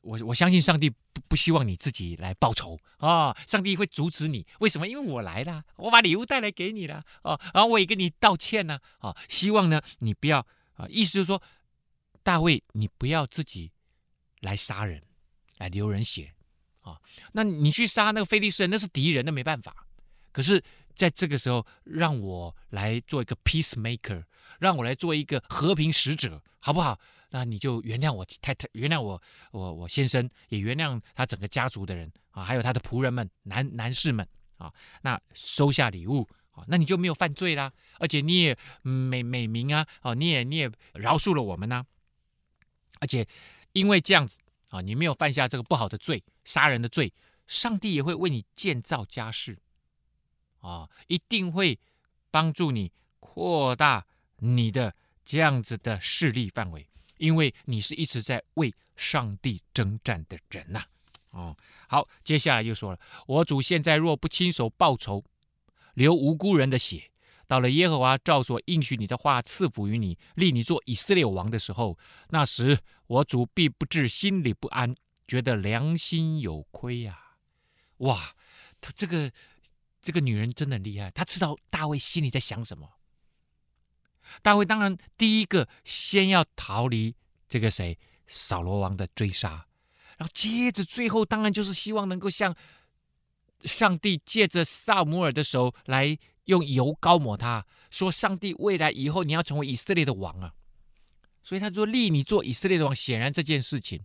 [0.01, 4.89] 我我相信上帝不不希望你自己来报仇啊、上帝会阻止你，为什么？
[4.89, 7.41] 因为我来了，我把礼物带来给你了啊、哦！
[7.53, 10.39] 然后我也跟你道歉呢啊、希望呢你不要
[10.73, 11.43] 啊，意思就是说，
[12.23, 13.71] 大卫你不要自己
[14.41, 15.03] 来杀人，
[15.59, 16.33] 来流人血
[16.81, 16.99] 啊、
[17.33, 19.87] 那你去杀那个非利士人，那是敌人，那没办法。
[20.33, 20.65] 可是
[20.95, 24.25] 在这个时候，让我来做一个 peacemaker，
[24.61, 26.99] 让我来做一个和平使者，好不好？
[27.31, 34.27] 那你就原谅我太太，原谅我我我先生，也原谅他整个家族的人啊，还有他的仆人们、男男士们
[34.57, 34.73] 啊。
[35.03, 41.85] 那收下礼物啊，那你就没有犯罪啦，而且你也美美名啊，哦，你也你也饶恕了我们呢。
[43.01, 43.27] 而且
[43.73, 44.37] 因为这样子
[44.69, 47.13] 啊，你没有犯下这个不好的罪，杀人的罪，
[47.49, 49.59] 上帝也会为你建造家室
[50.65, 51.79] 啊，一定会
[52.31, 54.07] 帮助你扩大
[54.39, 56.87] 你的这样子的势力范围。
[57.19, 60.85] 因为你是一直在为上帝征战的人呐、
[61.31, 65.25] 哦，好，接下来又说了，我主现在若不亲手报仇，
[65.95, 67.11] 流无辜人的血，
[67.47, 71.97] 到了耶和华照所应许你的话赐福于你，立你做以色列王的时候，
[72.31, 74.95] 那时我主必不至心里不安，
[75.29, 77.39] 觉得良心有亏呀、啊。
[77.99, 78.35] 哇，
[78.81, 79.31] 他这个
[80.05, 82.89] 这个女人真的很厉害，她知道大卫心里在想什么。
[84.43, 87.15] 大卫当然第一个先要逃离
[87.49, 89.67] 这个谁扫罗王的追杀，
[90.17, 92.55] 然后接着最后当然就是希望能够向
[93.65, 100.55] 上帝借着撒母耳的手来用油膏抹他，说上帝未来以后你要成为以色列的王啊，
[101.43, 102.95] 所以他说立你做以色列的王。
[102.95, 104.05] 显然这件事情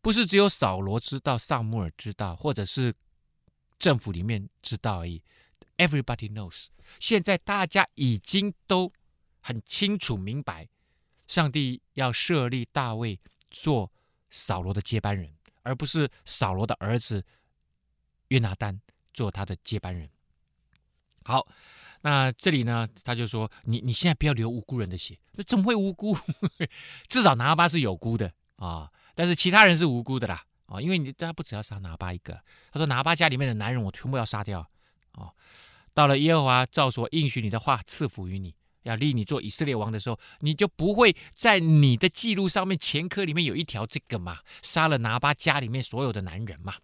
[0.00, 2.94] 不是只有扫罗知道，撒母耳知道，或者是
[3.78, 5.22] 政府里面知道而已。
[5.76, 6.66] Everybody knows，
[7.00, 8.92] 现在大家已经都
[9.40, 10.68] 很清楚明白，
[11.26, 13.18] 上帝要设立大卫
[13.50, 13.90] 做
[14.30, 17.24] 扫罗的接班人，而不是扫罗的儿子
[18.28, 18.80] 约拿单
[19.12, 20.08] 做他的接班人。
[21.24, 21.48] 好，
[22.02, 26.16] 那这里呢，他就说：“你你现在不要流无辜人的血，那怎么会无辜？
[27.08, 32.34] 至少拿巴是有辜的啊，但是其他人是无辜的啦啊，因为你他不只要杀拿巴一个，
[32.72, 34.68] 他说拿巴家里面的男人我全部要杀掉
[35.12, 35.32] 哦。
[35.92, 46.74] 到了耶和华照所应许你的话赐福于你，要立你做以色列王的时候，你就不会在你的记录上面前科里面有一条这个嘛，杀了拿巴家里面所有的男人嘛，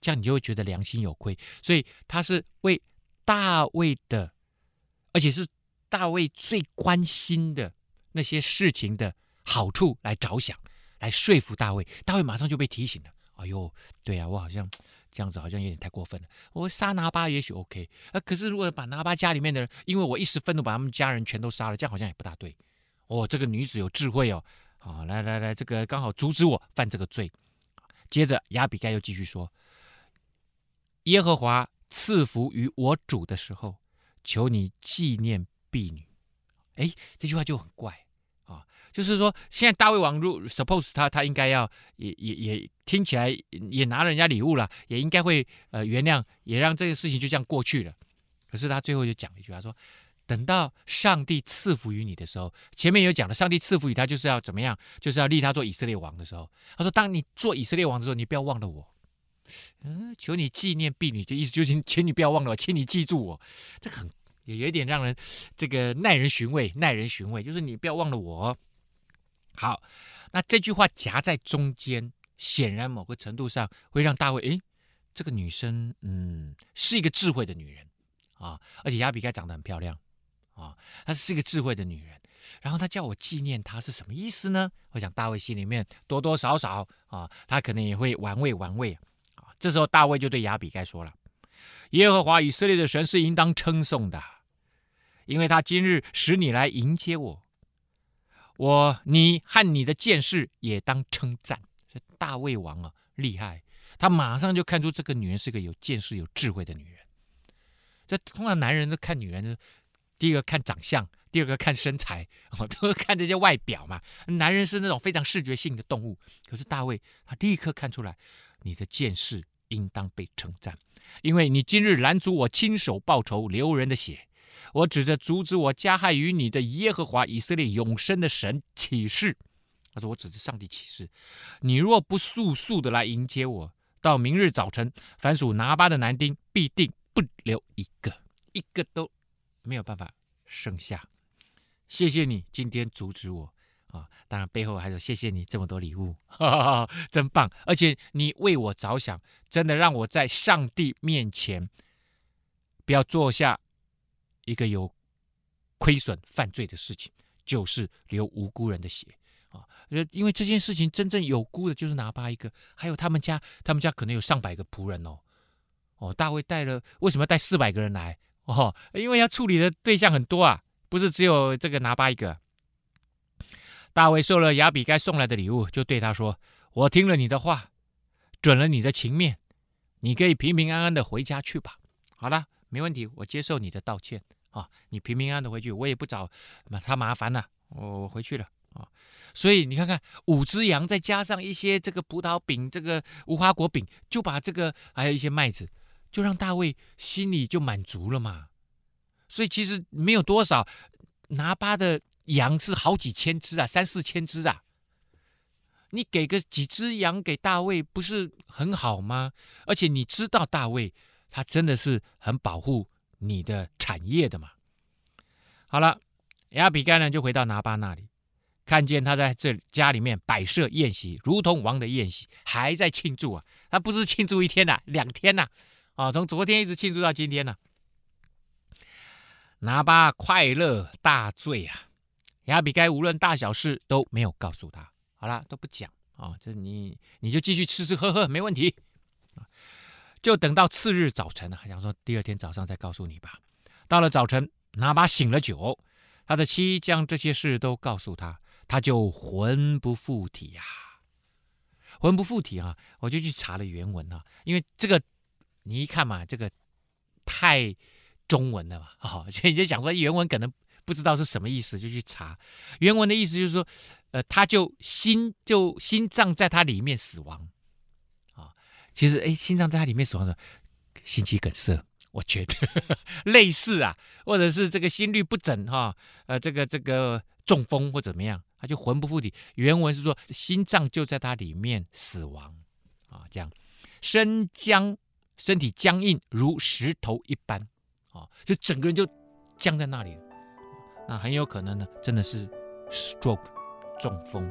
[0.00, 2.80] 这样你就会觉得良心有亏，所以他是为。”
[3.26, 4.32] 大卫的，
[5.10, 5.44] 而且是
[5.88, 7.74] 大卫最关心的
[8.12, 9.12] 那些事情的
[9.42, 10.56] 好处来着想，
[11.00, 11.84] 来说服大卫。
[12.04, 13.72] 大卫马上就被提醒了：“哎呦，
[14.02, 14.68] 对啊，我好像
[15.10, 16.28] 这样子好像有点太过分了。
[16.52, 22.54] 我杀拿巴也许 OK，啊，可是如果把拿巴家里面的人，因为我一时愤怒把他们家人全都杀了，这样好像也不大对。
[23.06, 24.44] 哦，这个女子有智慧哦，
[24.78, 27.32] 好，来来来，这个刚好阻止我犯这个罪。
[28.10, 29.52] 接着亚比该又继续说：
[31.04, 33.76] 耶和华。”赐福于我主的时候，
[34.24, 36.04] 求你纪念婢女。
[36.74, 38.05] 哎，这句话就很怪，
[38.96, 43.28] 就是说，现在大卫王如 suppose 他他应该要也也也听起来
[43.70, 47.92] 也拿了人家礼物了，也应该会呃原谅，也让这个事情就这样过去了。
[48.50, 49.76] 可是他最后就讲了一句他说，
[50.24, 58.88] 等到上帝赐福于你的时候，前面有讲了，上帝赐福于他就是要怎么样，就是要立他做以色列王的时候，他说，当你做以色列王的时候，你不要忘了我。
[59.84, 63.40] 嗯，求你纪念婢女，的意思就是，请你不要忘了我，请你记住我。
[63.78, 64.10] 这很
[64.46, 65.14] 也有点让人
[65.54, 68.56] 这个耐人寻味，耐人寻味，就是你不要忘了我。
[69.56, 69.82] 好，
[70.32, 74.60] 那这句话夹在中间，显然某个程度上会让大卫，诶，
[75.14, 77.86] 这个女生，嗯，是一个智慧的女人
[78.34, 79.98] 啊，而且亚比该长得很漂亮
[80.54, 82.20] 啊，她是一个智慧的女人。
[82.60, 84.70] 然后她叫我纪念她是什么意思呢？
[84.92, 88.96] 我想大卫心里面多多少少啊，他可能也会玩味玩味
[89.34, 89.52] 啊。
[89.58, 91.12] 这时候，大卫就对亚比该说了
[91.90, 94.22] ：“耶和华以色列的神是应当称颂的，
[95.26, 97.45] 因为他今日使你来迎接我，
[98.58, 101.60] 我你和你的剑士也当称赞。
[101.88, 103.62] 这大卫王啊，厉害！
[103.98, 107.00] 他马上就看出这个女人是个有见识、有智慧的女人。
[108.06, 109.56] 这通常男人都看女人，
[110.18, 112.26] 第一个看长相，第二个看身材，
[112.58, 114.00] 哦，都看这些外表嘛。
[114.26, 118.16] 男人是那种非常视觉性的动物，可是大卫他立刻看出来。”
[118.62, 120.76] 你的剑士应当被称赞，
[121.22, 124.26] 因为你今日拦阻我亲手报仇流人的血。
[124.72, 129.36] 我指着阻止我加害于你的耶和华以色列永生的神起誓。
[129.92, 131.08] 他说：“我指着上帝起誓，
[131.60, 138.12] 你若不速速的来迎接我，到明日早晨，凡属拿巴的男丁必定不留一个，
[138.52, 139.10] 一个都
[139.62, 140.10] 没有办法
[140.44, 141.08] 剩下。
[141.88, 143.52] 谢谢你今天阻止我。”
[143.92, 147.50] 啊，当然背后还有谢谢你这么多礼物，哈哈哈，真棒！
[147.64, 151.70] 而且你为我着想，真的让我在上帝面前
[152.84, 153.58] 不要坐下
[154.46, 154.90] 一个有
[155.76, 157.12] 亏损犯罪的事情，
[157.44, 159.06] 就是流无辜人的血
[159.50, 159.68] 啊！
[160.10, 165.18] 因为这件事情真正有辜的就是拿巴一个，还有他们家，他们家可能有上百个仆人哦。
[165.98, 168.18] 哦，大卫带了，为什么要带四百个人来？
[168.44, 172.38] 哦，因为要处理的对象很多啊，不是只有这个拿巴一个。
[173.92, 176.38] 大卫收了亚比该送来的礼物，就对他说
[176.74, 177.70] ：“我听了你的话，
[178.42, 179.38] 准了你的情面，
[180.00, 181.78] 你可以平平安安的回家去吧。
[182.14, 184.22] 好了，没问题，我接受你的道歉
[184.58, 186.28] 啊，你平平安的回去，我也不找
[186.82, 188.88] 他麻烦了，我回去了啊。
[189.34, 195.68] 所以你看看，五只羊再加上一些这个葡萄饼、这个无花果饼，就把这个还有一些麦子，
[196.10, 198.46] 就让大卫心里就满足了嘛。
[199.28, 200.66] 所以其实没有多少
[201.28, 204.64] 拿巴的。”羊是好几千只啊，三四千只啊！
[205.90, 209.30] 你给个几只羊给大卫，不是很好吗？
[209.64, 210.92] 而且你知道大卫
[211.30, 214.50] 他真的是很保护你的产业的嘛。
[215.66, 216.00] 好了，
[216.50, 218.08] 亚比该呢就回到拿巴那里，
[218.64, 223.44] 看见他在这家里面摆设宴席，如同王的宴席，还在庆祝啊。
[223.70, 225.46] 他不是庆祝一天呐、两天呐、
[225.94, 227.56] 啊，从昨天一直庆祝到今天呢、
[229.58, 231.88] 拿巴快乐大醉啊！
[232.44, 238.74] 亚比该无论大小事都没有告诉他，好了都不讲啊，这你你就继续吃吃喝喝没问题。
[240.22, 243.40] 就等到次日早晨啊，想说第二天早上再告诉你吧。
[243.88, 245.78] 到了早晨，拿巴醒了酒，
[246.26, 250.98] 他的妻将这些事都告诉他，他就魂不附体呀、啊，
[252.00, 252.76] 魂不附体啊！
[252.98, 255.00] 我就去查了原文啊，因为这个
[255.62, 256.50] 你一看嘛，这个
[257.24, 257.74] 太
[258.26, 260.52] 中文了嘛， 哦，所以你就想说原文可能
[260.84, 262.36] 不知道是什么意思，就去查
[262.80, 263.66] 原文的意思，就是说，
[264.10, 267.48] 呃，他就心就心脏在他里面死亡。
[268.96, 270.34] 其实，哎，心脏在它里面死亡的，
[271.04, 279.34] 心肌梗塞，我觉得呵呵类似啊，或者是这个心律不整哈，呃，这个这个中风或怎么样，他就魂不附体。
[279.56, 282.56] 原文是说心脏就在它里面死亡
[283.10, 283.50] 啊，这样
[284.00, 284.96] 身僵，
[285.36, 287.60] 身体僵硬如石头一般
[288.12, 289.06] 啊，就整个人就
[289.58, 290.16] 僵在那里，
[291.06, 292.48] 那很有可能呢，真的是
[292.90, 293.44] stroke
[294.00, 294.50] 中风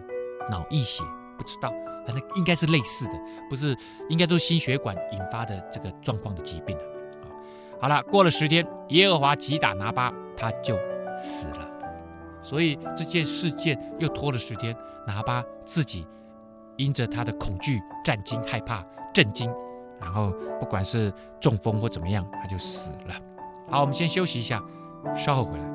[0.51, 1.03] 脑溢血，
[1.35, 1.73] 不知道。
[2.05, 3.13] 反正应该是类似的，
[3.49, 3.75] 不是
[4.09, 7.27] 应该都是心血管引发的这个状况的疾病啊。
[7.79, 10.77] 好了，过了十天，耶和华击打拿巴，他就
[11.17, 11.69] 死了。
[12.41, 14.75] 所以这件事件又拖了十天，
[15.07, 16.07] 拿巴自己
[16.77, 19.51] 因着他的恐惧、战惊、害怕、震惊，
[19.99, 23.15] 然后不管是中风或怎么样，他就死了。
[23.69, 24.63] 好，我们先休息一下，
[25.15, 25.74] 稍后回来。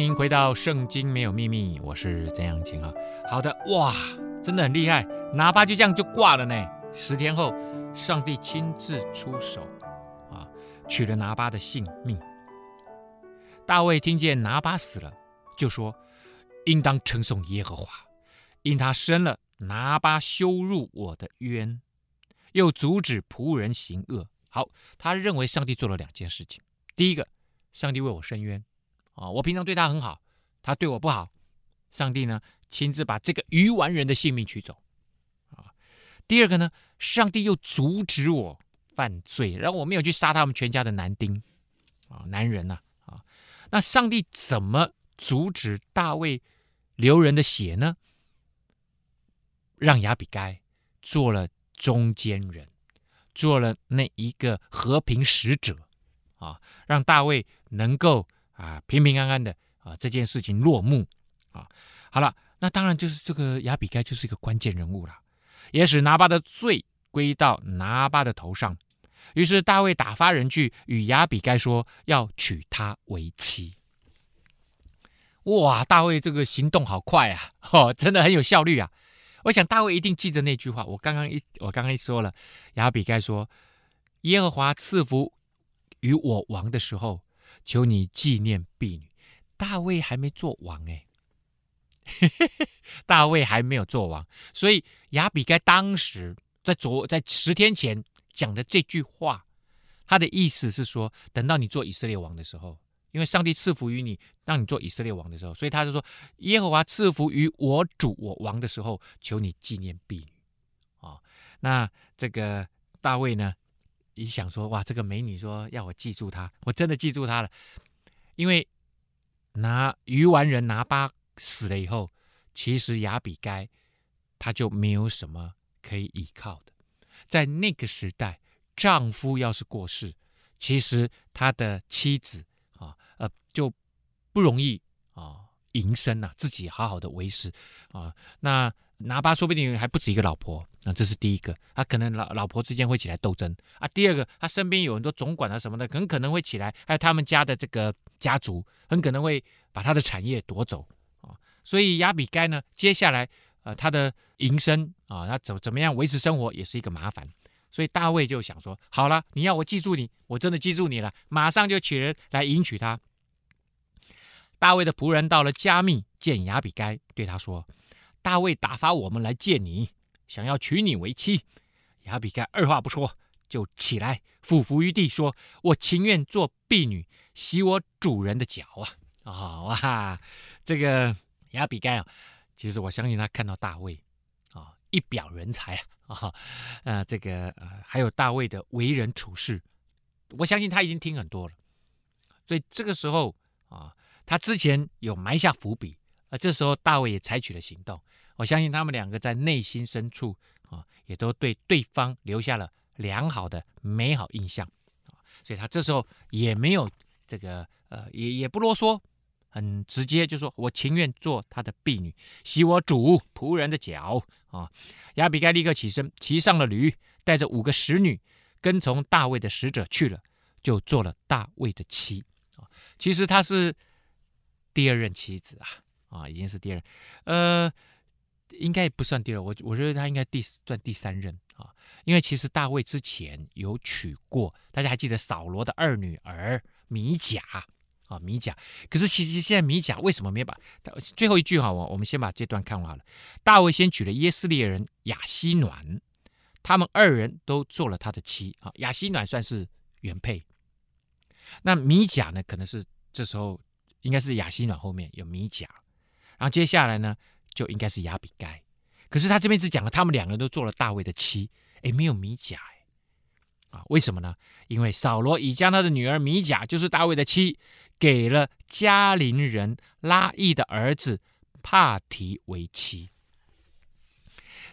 [0.00, 2.90] 您回到《圣经没有秘密》，我是曾阳晴啊。
[3.28, 3.94] 好的，哇，
[4.42, 5.02] 真的很厉害，
[5.34, 6.54] 拿巴就这样就挂了呢。
[6.94, 7.52] 十天后，
[7.94, 9.60] 上帝亲自出手
[10.30, 10.48] 啊，
[10.88, 12.18] 取了拿巴的性命。
[13.66, 15.12] 大卫听见拿巴死了，
[15.54, 15.94] 就说
[16.64, 17.86] ：“应当称颂耶和华，
[18.62, 21.78] 因他伸了拿巴羞辱我的冤，
[22.52, 26.62] 又阻止仆人行恶。”好，他认为上帝做了两件事情。
[26.96, 27.28] 第一个，
[27.74, 28.64] 上帝为我伸冤。
[29.14, 30.22] 啊，我平常对他很好，
[30.62, 31.30] 他对我不好，
[31.90, 34.82] 上帝呢亲自把这个愚顽人的性命取走。
[35.50, 35.74] 啊，
[36.26, 38.58] 第二个呢，上帝又阻止我
[38.94, 41.42] 犯罪，然后我没有去杀他们全家的男丁，
[42.08, 43.22] 啊，男人呐，啊，
[43.70, 46.40] 那上帝怎么阻止大卫
[46.96, 47.96] 流人的血呢？
[49.76, 50.60] 让亚比该
[51.02, 52.68] 做了中间人，
[53.34, 55.76] 做了那一个和平使者，
[56.36, 58.26] 啊，让大卫能够。
[58.60, 61.06] 啊，平平安安的啊，这件事情落幕
[61.52, 61.66] 啊，
[62.12, 65.14] 好了，那当然就是这个亚比该就是一个关键人物了，
[65.70, 68.76] 也使拿巴的罪归到拿巴的头上。
[69.32, 73.72] 于是大卫打发人去与亚比该说，要娶她为妻。
[75.44, 78.90] 哇，大卫这个行动好快啊，哦，真的很有效率啊。
[79.44, 82.34] 我想大卫一定记着那句话，我刚刚一我刚刚一说了，
[82.74, 83.48] 亚比该说，
[84.22, 85.32] 耶和华赐福
[86.00, 87.22] 与我王的时候。
[87.64, 89.10] 求你纪念婢女，
[89.56, 91.06] 大卫还没做王哎，
[93.06, 99.44] 大卫还没有做王，所以亚比该当时在昨在十天前讲的这句话，
[100.06, 102.78] 他的意思是说，等到你做以色列王的时候，
[103.12, 106.04] 因为上帝赐福于你，让你做以色列王的时候，所以他就说，
[106.38, 110.32] 耶和华赐福于我主我王的时候，求你纪念婢女
[110.98, 111.22] 啊、哦。
[111.60, 112.66] 那这个
[113.00, 113.54] 大卫呢？
[114.20, 117.50] 你想说哇，这个美女说要我记住她，我真的记住她了。
[118.36, 118.68] 因为
[119.52, 122.12] 拿鱼丸人拿巴死了以后，
[122.52, 123.66] 其实亚比该
[124.38, 126.72] 他就没有什么可以依靠的。
[127.28, 128.38] 在那个时代，
[128.76, 130.14] 丈夫要是过世，
[130.58, 132.44] 其实他的妻子
[132.76, 133.72] 啊，呃，就
[134.34, 134.78] 不容易
[135.14, 137.50] 啊营生呐，自己好好的维持
[137.92, 138.14] 啊。
[138.40, 143.86] 那拿巴说不定还不止一个老婆那，这是第一个，他可能老老婆之间会起来斗争啊。
[143.88, 150.86] 第二个，他身边有很多总管啊什么的，很可能会起来，还有他们家的这个家族，很可能会把他的产业夺走
[151.20, 151.36] 啊。
[151.64, 153.28] 所以亚比该呢，接下来
[153.62, 157.28] 呃他的营生啊，他怎怎么样维持生活也是一个麻烦。
[157.70, 162.98] 所以大卫就想说，好了，你要我记住你，我真的记住你了，马上就取人来迎娶他。
[164.58, 167.66] 大卫的仆人到了迦密见亚比该，对他说
[168.22, 169.90] ：“大卫打发我们来见你。”
[170.30, 171.44] 想要娶你为妻，
[172.04, 173.18] 亚比该二话不说
[173.48, 177.04] 就起来俯伏于地说：“我情愿做婢女，
[177.34, 178.94] 洗我主人的脚啊！”
[179.28, 180.20] 啊哇，
[180.64, 181.16] 这个
[181.50, 182.06] 亚比该啊，
[182.54, 184.00] 其实我相信他看到大卫
[184.52, 185.74] 啊，一表人才
[186.06, 186.34] 啊啊，
[186.84, 189.60] 呃，这个呃，还有大卫的为人处事，
[190.38, 191.54] 我相信他已经听很多了，
[192.46, 193.34] 所以这个时候
[193.68, 193.92] 啊，
[194.24, 198.00] 他之前有埋下伏笔，而这时候大卫也采取了行动。
[198.40, 200.34] 我相信他们两个在内心深处
[200.70, 204.66] 啊，也都对对方留下了良好的美好印象
[205.08, 205.12] 啊，
[205.44, 206.90] 所以他这时候也没有
[207.28, 208.98] 这个呃，也也不啰嗦，
[209.50, 214.72] 很直接就说：“我情愿做他的婢女，洗我主仆人的脚啊。”
[215.16, 218.18] 亚比该立刻起身，骑上了驴，带着五个使女，
[218.62, 220.18] 跟从大卫的使者去了，
[220.62, 222.24] 就做了大卫的妻
[222.56, 222.64] 啊。
[222.98, 223.76] 其实他是
[224.72, 226.84] 第二任妻子啊，啊，已经是第二任，
[227.24, 227.72] 呃。
[228.52, 231.70] 应该不算第二，我我觉得他应该第算第三任啊，
[232.04, 237.42] 因为其实大卫之前有娶过，大家还记得扫罗的二女儿米甲
[238.08, 238.56] 啊，米甲。
[238.88, 240.56] 可是其实现在米甲为什么没把
[241.16, 241.72] 最后一句哈？
[241.72, 243.04] 我我们先把这段看完了。
[243.42, 246.00] 大卫先娶了耶斯列人亚西暖，
[246.62, 248.70] 他们二人都做了他的妻啊。
[248.76, 249.66] 亚西暖算是
[250.00, 250.44] 原配，
[251.62, 252.42] 那米甲呢？
[252.42, 253.60] 可能是这时候
[254.02, 255.68] 应该是亚西暖后面有米甲，
[256.38, 257.16] 然后接下来呢？
[257.54, 258.62] 就应该是亚比该，
[259.08, 261.50] 可是他这边只讲了他们两个人都做了大卫的妻，
[261.82, 264.34] 哎，没有米甲，哎，啊，为什么呢？
[264.68, 267.58] 因为扫罗已将他的女儿米甲，就是大卫的妻，
[267.98, 271.20] 给了加林人拉亿的儿子
[271.62, 273.10] 帕提为妻。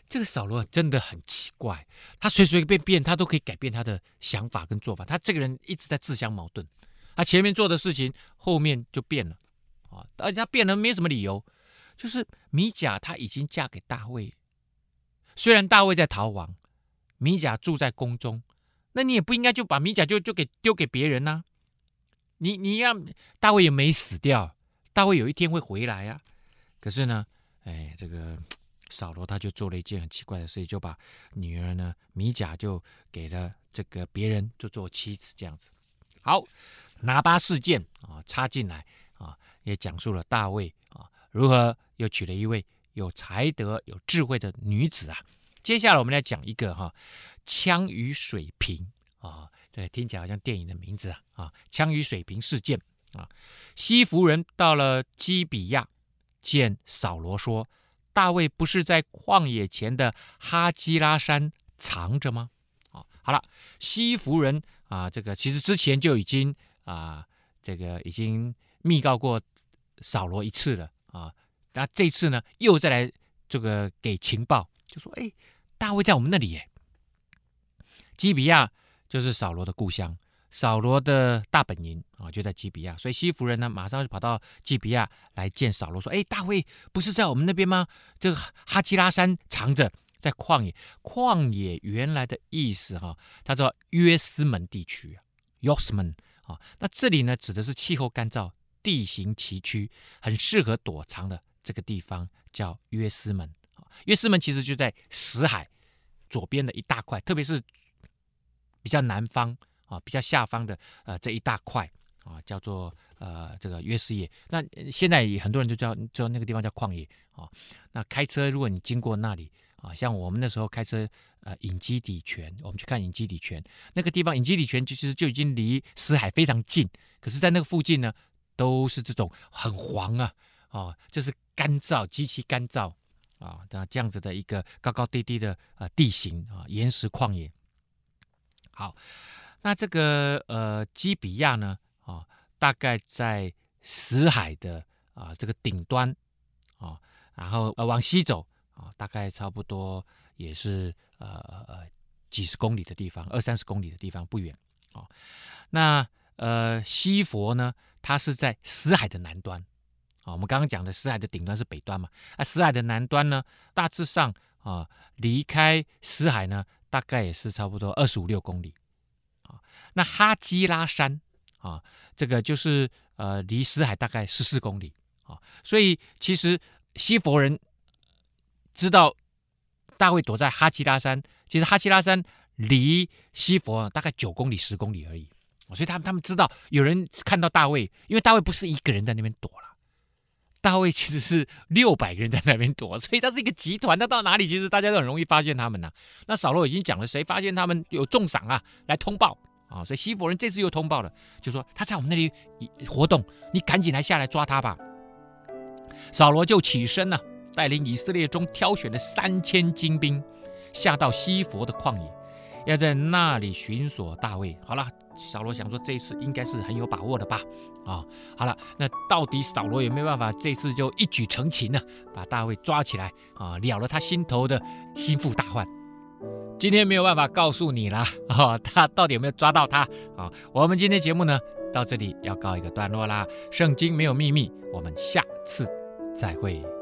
[0.07, 1.85] 这个扫罗真的很奇怪，
[2.19, 6.65] 他随随便便他都可以改变他的想法跟做法，他这个人一直在自相矛盾，
[7.15, 9.35] 他前面做的事情后面就变了，
[9.89, 11.43] 啊，而且他变了没什么理由。
[11.97, 14.33] 就是米甲，她已经嫁给大卫。
[15.35, 16.55] 虽然大卫在逃亡，
[17.17, 18.41] 米甲住在宫中，
[18.93, 21.43] 那你也不应该就把米甲就就给丢给别人呐、
[22.37, 23.05] 你你让
[23.39, 24.55] 大卫也没死掉，
[24.93, 26.21] 大卫有一天会回来呀、啊。
[26.79, 27.25] 可是呢，
[27.63, 28.37] 哎，这个
[28.89, 30.97] 扫罗他就做了一件很奇怪的事，就把
[31.33, 32.81] 女儿呢米甲就
[33.11, 35.67] 给了这个别人，就做妻子这样子。
[36.21, 36.43] 好，
[37.01, 38.85] 拿巴事件啊插进来
[39.17, 41.77] 啊，也讲述了大卫啊如何。
[41.97, 42.63] 又娶了一位
[42.93, 45.17] 有才德、有智慧的女子啊！
[45.63, 46.93] 接下来我们来讲一个哈，
[47.43, 51.53] 枪与水瓶啊，这听起来好像电影的名字啊啊！
[51.71, 52.79] 枪与水瓶事件
[53.13, 53.27] 啊，
[53.73, 55.87] 西弗人到了基比亚，
[56.39, 57.67] 见扫罗说
[58.13, 62.51] ：“大卫不是在旷野前的哈基拉山藏着吗？”
[62.93, 63.43] 啊，好了，
[63.79, 67.25] 西弗人啊，这个其实之前就已经啊，
[67.63, 69.41] 这个已经密告过
[70.01, 71.33] 扫罗一次了啊。
[71.73, 73.11] 那这次呢，又再来
[73.47, 75.31] 这个给情报，就说：“哎，
[75.77, 76.69] 大卫在我们那里耶。”
[78.17, 78.71] 基比亚
[79.07, 80.17] 就是扫罗的故乡，
[80.49, 82.97] 扫罗的大本营啊，就在基比亚。
[82.97, 87.87] 所以西弗人呢，马上就跑到基比亚来见扫罗，说：“哎，大卫不是在我们那边吗？
[88.19, 90.73] 这个哈基拉山藏着，在旷野。
[91.03, 95.19] 旷野原来的意思哈，他说约斯门地区，
[95.59, 96.15] 约斯门
[96.47, 96.59] 啊。
[96.79, 98.51] 那这里呢，指的是气候干燥、
[98.87, 99.89] 地形崎岖，
[100.21, 103.53] 很适合躲藏的。”这个地方叫约斯门，
[104.05, 105.67] 约斯门其实就在死海
[106.29, 107.61] 左边的一大块，特别是
[108.81, 109.57] 比较南方
[109.87, 111.91] 啊，比较下方的呃这一大块
[112.23, 114.31] 啊，叫做呃这个约斯野。
[114.47, 117.49] 那现在也很多人就叫叫那个地方叫旷野啊。
[117.91, 121.05] 那开车如果你经过那里啊，像我们那时候开车
[121.41, 123.61] 呃隐基底泉，我们去看隐基底泉
[123.93, 126.87] 那个地方，隐基底泉其实就已经离死海非常近，
[127.19, 128.13] 可是在那个附近呢，
[128.57, 130.33] 都是这种很黄啊
[130.67, 131.33] 啊，就是。
[131.57, 132.93] 干燥，极其干燥
[133.39, 133.65] 啊！
[133.71, 137.51] 那这样子的一个高高低低的呃地形啊，岩石旷野。
[138.69, 138.95] 好，
[139.63, 142.23] 那这个呃基比亚呢啊，
[142.59, 143.51] 大概在
[143.81, 144.85] 死海的
[145.15, 146.15] 啊这个顶端
[146.77, 147.01] 啊，
[147.33, 148.45] 然后呃往西走
[148.75, 150.05] 啊，大概差不多
[150.35, 151.87] 也是呃呃
[152.29, 154.55] 几十公里的地方，二三十公里的地方不远
[154.93, 155.09] 啊。
[155.71, 157.73] 那呃西佛呢，
[158.07, 159.59] 它是在死海的南端。
[160.23, 162.07] 啊，我们刚刚讲的死海的顶端是北端嘛？
[162.37, 163.43] 啊，死海的南端呢，
[163.73, 168.73] 大致上啊，离开死海呢，大概也是差不多二十五六公里
[169.43, 169.59] 啊。
[169.91, 171.19] 那哈基拉山
[171.59, 171.83] 啊，
[172.15, 174.93] 这个就是呃离死海大概十四公里
[175.23, 175.37] 啊。
[175.61, 176.57] 所以其实
[176.95, 177.59] 西佛人
[178.73, 179.13] 知道
[179.97, 182.23] 大卫躲在哈基拉山，其实哈基拉山
[182.55, 185.27] 离西佛大概九公里、十公里而已。
[185.75, 189.67] 所以他们他们知道有人看到大卫，因为大卫不是一个人在那边躲了。
[190.59, 193.97] 大卫其实是六百个人在那边躲，所以他是一个集团。
[193.97, 195.89] 他到哪里，其实大家都很容易发现他们呐、
[196.25, 199.37] 那扫罗已经讲了，谁发现他们有重赏啊，来通报
[199.69, 199.83] 啊。
[199.85, 201.11] 所以西弗人这次又通报了，
[201.41, 202.31] 就说他在我们那里
[202.87, 204.75] 活动，你赶紧来下来抓他吧。
[206.11, 207.21] 扫罗就起身了，
[207.53, 210.21] 带领以色列中挑选的三千精兵，
[210.73, 212.11] 下到西弗的旷野，
[212.65, 214.57] 要在那里寻索大卫。
[214.65, 214.89] 好了。
[215.17, 217.41] 扫罗想说，这一次应该是很有把握的吧？
[217.85, 218.05] 啊、
[218.37, 221.79] 好了，那到底扫罗有没有办法这次就一举成擒呢？
[222.13, 224.61] 把大卫抓起来啊，了了他心头的
[224.95, 225.67] 心腹大患。
[226.59, 229.81] 今天没有办法告诉你了啊、他到底有没有抓到他
[230.15, 231.39] 啊、我们今天节目呢，
[231.73, 233.25] 到这里要告一个段落啦。
[233.51, 235.67] 圣经没有秘密，我们下次
[236.15, 236.76] 再会。